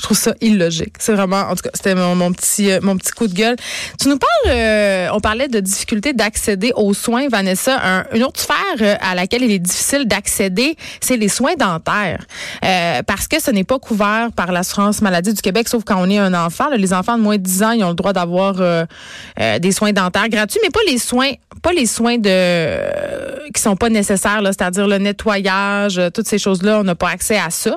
Je 0.00 0.04
trouve 0.06 0.16
ça 0.16 0.32
illogique. 0.40 0.94
C'est 0.98 1.12
vraiment, 1.12 1.42
en 1.42 1.54
tout 1.54 1.62
cas, 1.62 1.70
c'était 1.74 1.94
mon, 1.94 2.32
petit, 2.32 2.70
euh, 2.70 2.80
mon 2.82 2.96
petit 2.96 3.12
coup 3.12 3.26
de 3.26 3.34
gueule. 3.34 3.56
Tu 4.00 4.08
nous 4.08 4.16
parles, 4.16 4.56
euh, 4.56 5.08
on 5.12 5.20
parlait 5.20 5.46
de 5.46 5.60
difficulté 5.60 6.14
d'accéder 6.14 6.72
aux 6.74 6.94
soins, 6.94 7.28
Vanessa. 7.28 8.06
une 8.14 8.24
autre 8.24 8.40
sphère 8.40 8.56
euh, 8.80 8.94
à 9.02 9.14
laquelle 9.14 9.42
il 9.42 9.52
est 9.52 9.58
difficile 9.58 10.08
d'accéder, 10.08 10.74
c'est 11.02 11.18
les 11.18 11.28
soins 11.28 11.52
dentaires. 11.54 12.24
parce 13.06 13.28
que 13.28 13.42
ce 13.42 13.50
n'est 13.50 13.64
pas 13.64 13.78
couvert 13.78 14.28
par 14.34 14.52
l'assurance 14.52 15.02
maladie 15.02 15.34
du 15.34 15.42
Québec, 15.42 15.68
sauf 15.68 15.84
quand 15.84 16.00
on 16.00 16.08
est 16.08 16.18
un 16.18 16.32
enfant. 16.32 16.70
les 16.74 16.94
enfants 16.94 17.18
de 17.18 17.22
moins 17.22 17.36
de 17.36 17.42
10 17.42 17.62
ans, 17.62 17.70
ils 17.72 17.84
ont 17.84 17.90
le 17.90 17.94
droit 17.94 18.14
d'avoir 18.14 18.54
des 19.36 19.72
soins 19.72 19.92
dentaires 19.92 20.30
gratuits, 20.30 20.60
mais 20.62 20.70
pas 20.70 20.80
les 20.86 20.96
soins, 20.96 21.32
pas 21.60 21.72
les 21.72 21.86
soins 21.86 22.16
de 22.16 23.50
qui 23.52 23.60
sont 23.60 23.76
pas 23.76 23.90
nécessaires, 23.90 24.40
c'est-à-dire 24.44 24.86
le 24.86 24.98
nettoyage, 24.98 26.00
toutes 26.14 26.28
ces 26.28 26.38
choses-là. 26.38 26.78
On 26.80 26.84
n'a 26.84 26.94
pas 26.94 27.10
accès 27.10 27.36
à 27.36 27.50
ça. 27.50 27.76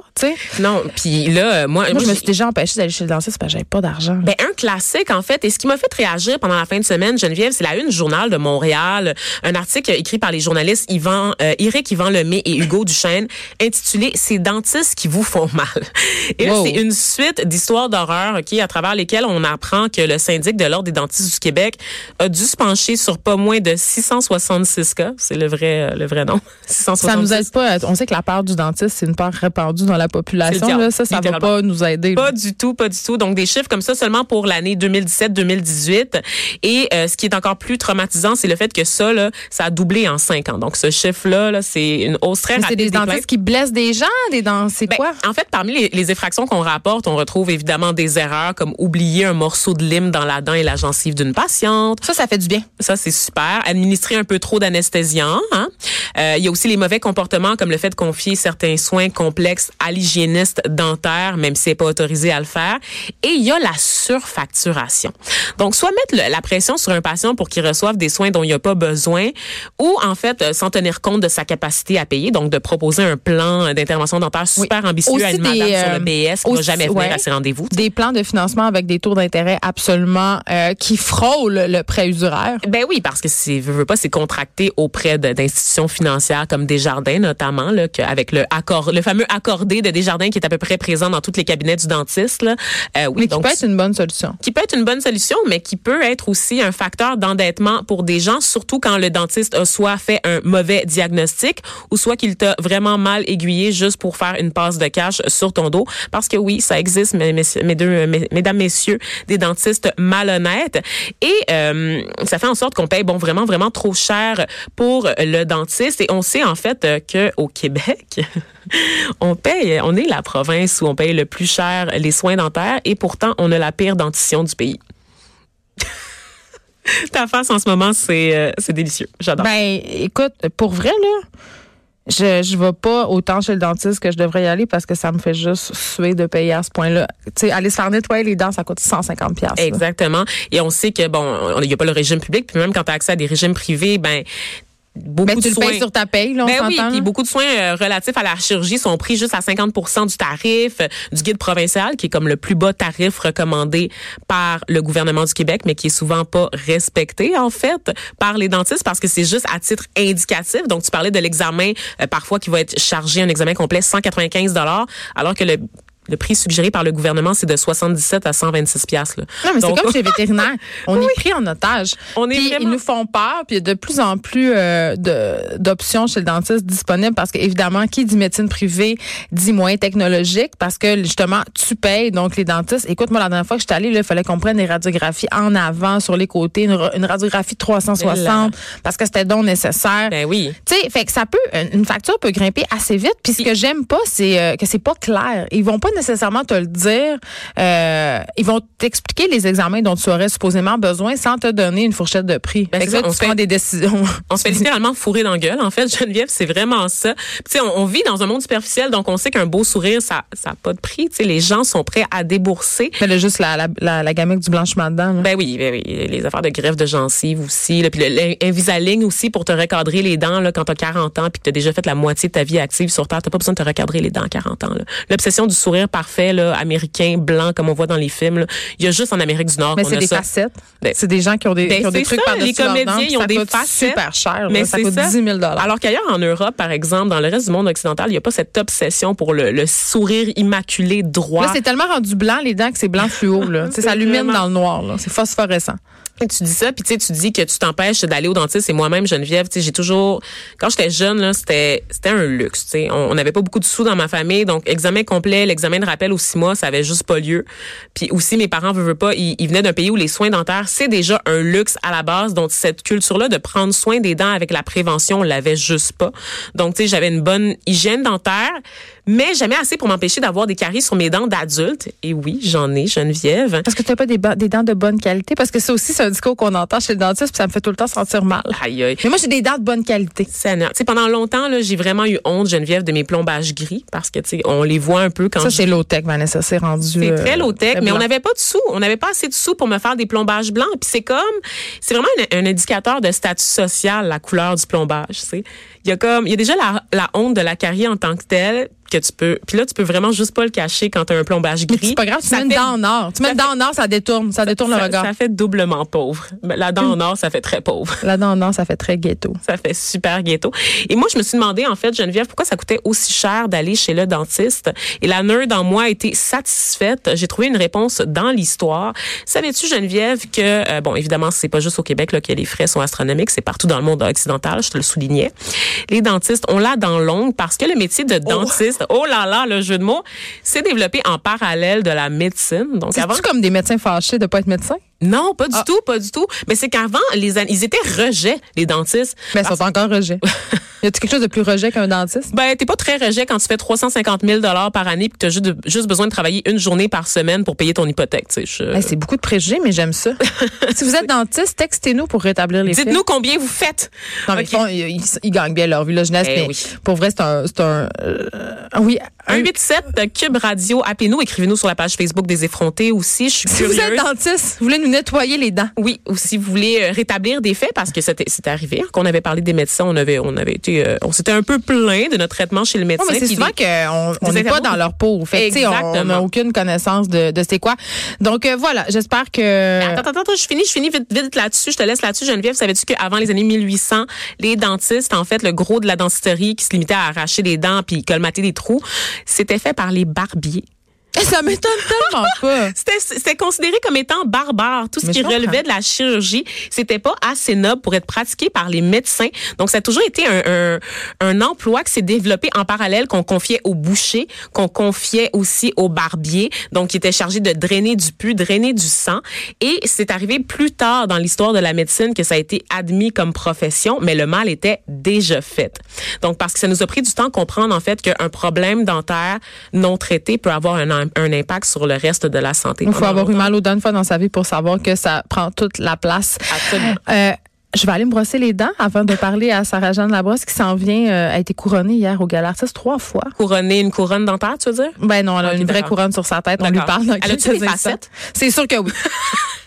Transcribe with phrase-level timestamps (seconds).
[0.59, 3.51] Non, puis là, moi, moi, je me suis déjà empêchée d'aller chez le dentiste parce
[3.51, 4.15] que j'avais pas d'argent.
[4.23, 5.43] Ben, un classique, en fait.
[5.45, 7.91] Et ce qui m'a fait réagir pendant la fin de semaine, Geneviève, c'est la une
[7.91, 9.15] journal de Montréal.
[9.43, 13.27] Un article écrit par les journalistes Yvan, euh, Éric Yvan Lemay et Hugo Duchesne,
[13.61, 15.67] intitulé Ces dentistes qui vous font mal.
[16.39, 20.17] Et là, c'est une suite d'histoires d'horreur, OK, à travers lesquelles on apprend que le
[20.17, 21.77] syndic de l'Ordre des dentistes du Québec
[22.19, 25.11] a dû se pencher sur pas moins de 666 cas.
[25.17, 26.39] C'est le vrai, euh, le vrai nom.
[26.67, 27.07] 666.
[27.13, 27.77] Ça nous aide pas.
[27.87, 30.77] On sait que la part du dentiste, c'est une part répandue dans la population.
[30.77, 30.91] Là.
[30.91, 31.92] Ça, ça va pas nous aider.
[32.15, 33.17] Pas du tout, pas du tout.
[33.17, 36.21] Donc, des chiffres comme ça seulement pour l'année 2017-2018.
[36.63, 39.65] Et euh, ce qui est encore plus traumatisant, c'est le fait que ça, là, ça
[39.65, 40.57] a doublé en cinq ans.
[40.57, 42.69] Donc, ce chiffre-là, -là, c'est une hausse très rapide.
[42.69, 44.05] C'est des, dentistes qui blessent des gens?
[44.31, 45.11] Des dents, c'est ben, quoi?
[45.27, 49.25] En fait, parmi les, les effractions qu'on rapporte, on retrouve évidemment des erreurs comme oublier
[49.25, 52.03] un morceau de lime dans la dent et la gencive d'une patiente.
[52.03, 52.61] Ça, ça fait du bien.
[52.79, 53.61] Ça, c'est super.
[53.65, 55.39] Administrer un peu trop d'anesthésiant.
[55.51, 55.67] Hein?
[56.17, 59.09] Euh, il y a aussi les mauvais comportements comme le fait de confier certains soins
[59.09, 62.77] complexes à l'hygiéniste dentaire, même si c'est pas autorisé à le faire.
[63.23, 65.11] Et il y a la surfacturation.
[65.57, 68.47] Donc, soit mettre la pression sur un patient pour qu'il reçoive des soins dont il
[68.47, 69.29] n'y a pas besoin,
[69.79, 73.03] ou en fait, euh, sans tenir compte de sa capacité à payer, donc de proposer
[73.03, 76.55] un plan d'intervention dentaire super ambitieux à une madame sur le euh, BS qui ne
[76.57, 77.67] va jamais venir à ses rendez-vous.
[77.71, 82.57] Des plans de financement avec des taux d'intérêt absolument euh, qui frôlent le prêt usuraire.
[82.67, 87.71] Ben oui, parce que c'est veut pas c'est contracté auprès d'institutions financières comme Desjardins notamment
[87.71, 91.09] là, avec le accord le fameux accordé de Desjardins qui est à peu près présent
[91.09, 92.55] dans tous les cabinets du dentiste là.
[92.95, 94.35] oui, mais qui peut être une bonne solution.
[94.41, 98.03] Qui peut être une bonne solution, mais qui peut être aussi un facteur d'endettement pour
[98.03, 101.59] des gens, surtout quand le dentiste a soit fait un mauvais diagnostic
[101.91, 105.53] ou soit qu'il t'a vraiment mal aiguillé juste pour faire une passe de cash sur
[105.53, 105.85] ton dos.
[106.11, 110.81] Parce que oui, ça existe, mes, mes deux, mesdames, messieurs, des dentistes malhonnêtes.
[111.21, 114.45] Et euh, ça fait en sorte qu'on paye bon vraiment, vraiment trop cher
[114.75, 116.01] pour le dentiste.
[116.01, 118.21] Et on sait en fait que au Québec,
[119.21, 121.62] on paye, on est la province où on paye le plus cher
[121.97, 124.79] les soins dentaires et pourtant on a la pire dentition du pays.
[127.11, 129.07] Ta face en ce moment, c'est euh, délicieux.
[129.19, 129.45] J'adore.
[129.45, 131.27] Ben, écoute, pour vrai, là,
[132.07, 134.93] je je vais pas autant chez le dentiste que je devrais y aller parce que
[134.93, 137.07] ça me fait juste suer de payer à ce point-là.
[137.27, 139.51] Tu sais, aller se faire nettoyer les dents, ça coûte 150 pièces.
[139.57, 140.25] Exactement.
[140.51, 142.83] Et on sait que bon, il n'y a pas le régime public, puis même quand
[142.83, 144.23] tu as accès à des régimes privés, ben
[144.95, 145.71] beaucoup tu de soins.
[145.71, 148.23] Le sur ta paye, là, on ben oui, puis beaucoup de soins euh, relatifs à
[148.23, 152.09] la chirurgie sont pris juste à 50% du tarif euh, du guide provincial, qui est
[152.09, 153.89] comme le plus bas tarif recommandé
[154.27, 158.49] par le gouvernement du Québec, mais qui est souvent pas respecté en fait par les
[158.49, 160.67] dentistes parce que c'est juste à titre indicatif.
[160.67, 161.71] Donc tu parlais de l'examen
[162.01, 165.57] euh, parfois qui va être chargé un examen complet 195 dollars, alors que le
[166.09, 169.15] le prix suggéré par le gouvernement, c'est de 77 à 126 pièces.
[169.17, 170.55] Non, mais c'est comme chez les vétérinaires.
[170.87, 171.95] On est pris en otage.
[172.15, 174.95] On est Ils nous font peur, puis il y a de plus en plus euh,
[175.57, 178.97] d'options chez le dentiste disponibles parce qu'évidemment, qui dit médecine privée
[179.31, 182.11] dit moins technologique parce que justement, tu payes.
[182.11, 184.57] Donc, les dentistes, écoute, moi, la dernière fois que j'étais allée, il fallait qu'on prenne
[184.57, 189.45] des radiographies en avant, sur les côtés, une, radiographie de 360 parce que c'était donc
[189.45, 190.09] nécessaire.
[190.09, 190.53] Ben oui.
[190.65, 191.37] Tu sais, fait que ça peut,
[191.73, 193.15] une facture peut grimper assez vite.
[193.23, 195.47] Puis ce que j'aime pas, c'est euh, que c'est pas clair.
[195.51, 197.17] Ils vont pas nécessairement te le dire.
[197.59, 201.93] Euh, ils vont t'expliquer les examens dont tu aurais supposément besoin sans te donner une
[201.93, 202.67] fourchette de prix.
[202.71, 204.03] Ben, ça, on se fait des décisions.
[204.29, 205.59] On se fait littéralement fourrer dans la gueule.
[205.61, 207.13] En fait, Geneviève, c'est vraiment ça.
[207.13, 210.23] Tu sais, on, vit dans un monde superficiel, donc on sait qu'un beau sourire, ça,
[210.33, 211.09] ça a pas de prix.
[211.09, 212.91] Tu sais, les gens sont prêts à débourser.
[213.01, 215.13] Mais là, juste la, la, la, la du blanchiment dedans.
[215.21, 217.81] Ben oui, ben oui, les affaires de greffe de gencives aussi.
[217.81, 218.01] Là, puis
[218.41, 221.43] l'invisalign aussi pour te recadrer les dents là, quand tu as 40 ans puis que
[221.43, 223.21] tu as déjà fait la moitié de ta vie active sur Terre.
[223.21, 224.69] Tu pas besoin de te recadrer les dents à 40 ans.
[225.09, 228.45] L'obsession du sourire parfait, là, américain, blanc, comme on voit dans les films.
[228.79, 230.53] Il y a juste en Amérique du Nord Mais c'est des facettes.
[230.81, 233.07] Ben, c'est des gens qui ont des, ben, qui ont des trucs ça, Les comédiens,
[233.09, 233.89] ils ont des facettes.
[233.89, 234.47] super cher.
[234.51, 237.51] Mais ça coûte 10 000 Alors qu'ailleurs, en Europe, par exemple, dans le reste du
[237.51, 241.45] monde occidental, il n'y a pas cette obsession pour le, sourire immaculé droit.
[241.45, 243.49] Là, c'est tellement rendu blanc, les dents, que c'est blanc fluo.
[243.49, 243.71] Là.
[243.71, 244.83] ça illumine dans le noir.
[244.97, 245.75] C'est phosphorescent
[246.19, 248.69] tu dis ça, puis tu dis que tu t'empêches d'aller au dentiste.
[248.69, 250.21] Et moi-même, Geneviève, j'ai toujours,
[250.57, 252.65] quand j'étais jeune, là, c'était, c'était un luxe.
[252.67, 255.85] sais On n'avait pas beaucoup de sous dans ma famille, donc examen complet, l'examen de
[255.85, 257.45] rappel aux six mois, ça avait juste pas lieu.
[257.93, 260.87] Puis aussi, mes parents veulent pas, ils, venaient d'un pays où les soins dentaires, c'est
[260.87, 262.33] déjà un luxe à la base.
[262.33, 266.11] Donc cette culture-là de prendre soin des dents avec la prévention, on l'avait juste pas.
[266.55, 268.51] Donc tu sais, j'avais une bonne hygiène dentaire,
[269.05, 271.89] mais jamais assez pour m'empêcher d'avoir des caries sur mes dents d'adulte.
[272.03, 273.61] Et oui, j'en ai, Geneviève.
[273.63, 275.35] Parce que tu n'as pas des, des, dents de bonne qualité.
[275.35, 277.51] Parce que ça aussi, c'est un discours qu'on entend chez le dentiste, puis ça me
[277.51, 278.43] fait tout le temps sentir mal.
[278.61, 278.97] Aïe, aïe.
[279.03, 280.25] Mais moi, j'ai des dents de bonne qualité.
[280.29, 284.19] C'est pendant longtemps, là, j'ai vraiment eu honte, Geneviève, de mes plombages gris, parce que,
[284.19, 285.41] tu sais, on les voit un peu quand.
[285.41, 286.41] Ça, c'est low-tech, Vanessa.
[286.41, 286.87] C'est rendu.
[286.87, 288.61] C'est très euh, low-tech, mais on n'avait pas de sous.
[288.69, 290.69] On n'avait pas assez de sous pour me faire des plombages blancs.
[290.79, 291.17] Puis c'est comme,
[291.81, 295.43] c'est vraiment un, indicateur de statut social, la couleur du plombage, tu sais.
[295.85, 297.97] Il y a comme, il y a déjà la, la honte de la carrière en
[297.97, 299.39] tant que telle que tu peux.
[299.47, 301.79] Puis là, tu peux vraiment juste pas le cacher quand tu as un plombage gris.
[301.81, 303.11] C'est pas grave, tu mets une dent en or.
[303.13, 305.05] Tu mets une dent en or, ça détourne, ça détourne le regard.
[305.05, 306.27] Ça fait doublement pauvre.
[306.43, 307.95] La dent en or, ça fait très pauvre.
[308.03, 309.33] La dent en or, ça fait très ghetto.
[309.45, 310.51] Ça fait super ghetto.
[310.89, 313.75] Et moi, je me suis demandé, en fait, Geneviève, pourquoi ça coûtait aussi cher d'aller
[313.75, 314.71] chez le dentiste?
[315.01, 317.11] Et la nerd en moi a été satisfaite.
[317.15, 318.93] J'ai trouvé une réponse dans l'histoire.
[319.25, 322.67] Savais-tu, Geneviève, que, euh, bon, évidemment, c'est pas juste au Québec là, que les frais
[322.67, 325.31] sont astronomiques, c'est partout dans le monde occidental, je te le soulignais.
[325.89, 328.29] Les dentistes ont la dent longue parce que le métier de oh.
[328.89, 330.03] Oh, là là, le jeu de mots,
[330.43, 332.79] s'est développé en parallèle de la médecine.
[332.79, 334.77] Donc, avant, comme des médecins fâchés de pas être médecins?
[335.01, 335.63] Non, pas du ah.
[335.65, 336.25] tout, pas du tout.
[336.47, 339.17] Mais c'est qu'avant, les ils étaient rejets, les dentistes.
[339.35, 340.19] Mais ils sont encore rejets.
[340.83, 342.35] y a-t-il quelque chose de plus rejet qu'un dentiste?
[342.35, 345.25] Ben, t'es pas très rejet quand tu fais 350 000 par année puis que tu
[345.25, 348.27] as juste, besoin de travailler une journée par semaine pour payer ton hypothèque.
[348.29, 350.11] c'est beaucoup de préjugés, mais j'aime ça.
[350.75, 353.91] si vous êtes dentiste, textez-nous pour rétablir les Dites-nous combien vous faites.
[354.27, 354.45] Non, mais
[355.23, 356.53] ils, gagnent bien leur vie, là, jeunesse, eh mais
[356.83, 357.45] pour vrai, c'est un...
[357.47, 358.29] C'est un euh,
[358.79, 358.99] oui.
[359.27, 360.81] 187 Cube Radio.
[360.85, 363.29] Appelez-nous, écrivez-nous sur la page Facebook des effrontés aussi.
[363.29, 365.69] Je suis si vous êtes dentiste, vous voulez nous nettoyer les dents.
[365.77, 369.05] Oui, ou si vous voulez euh, rétablir des faits, parce que c'était arrivé, hein, qu'on
[369.05, 372.07] avait parlé des médecins, on avait, on avait été, euh, on s'était un peu plein
[372.09, 373.05] de notre traitement chez le médecin.
[373.11, 375.23] mais c'est souvent qu'on n'est pas dans leur peau.
[375.25, 377.75] Fait on n'a aucune connaissance de, de c'est quoi.
[378.21, 379.81] Donc euh, voilà, j'espère que.
[379.81, 381.71] Attends, attends, attends, je finis, je finis vite, vite là-dessus.
[381.71, 382.55] Je te laisse là-dessus, Geneviève.
[382.55, 384.05] Savais-tu qu'avant les années 1800,
[384.39, 387.57] les dentistes, en fait, le gros de la dentisterie qui se limitait à arracher des
[387.57, 388.81] dents puis colmater des trous,
[389.25, 390.65] c'était fait par les barbiers.
[391.21, 392.69] Ça m'étonne tellement pas.
[392.99, 394.89] C'était considéré comme étant barbare.
[394.89, 398.69] Tout ce qui relevait de la chirurgie, c'était pas assez noble pour être pratiqué par
[398.69, 399.27] les médecins.
[399.57, 400.79] Donc, ça a toujours été un, un,
[401.19, 405.89] un emploi qui s'est développé en parallèle, qu'on confiait aux bouchers, qu'on confiait aussi aux
[405.89, 409.21] barbiers, donc qui était chargé de drainer du pu, drainer du sang.
[409.61, 413.11] Et c'est arrivé plus tard dans l'histoire de la médecine que ça a été admis
[413.11, 415.79] comme profession, mais le mal était déjà fait.
[416.21, 418.83] Donc, parce que ça nous a pris du temps de comprendre en fait qu'un problème
[418.83, 419.39] dentaire
[419.73, 422.85] non traité peut avoir un un, impact sur le reste de la santé.
[422.85, 424.95] Il faut avoir eu mal aux dents une fois dans sa vie pour savoir que
[424.95, 426.37] ça prend toute la place.
[426.53, 426.95] Absolument.
[427.09, 427.31] Euh,
[427.75, 430.75] je vais aller me brosser les dents avant de parler à Sarah-Jeanne Labrosse qui s'en
[430.75, 433.23] vient, euh, a été couronnée hier au Galartis trois fois.
[433.37, 434.91] Couronnée, une couronne dentaire, tu veux dire?
[434.99, 436.59] Ben non, elle a une vraie couronne sur sa tête.
[436.61, 438.11] On lui parle Elle a des facettes?
[438.33, 438.91] C'est sûr que oui.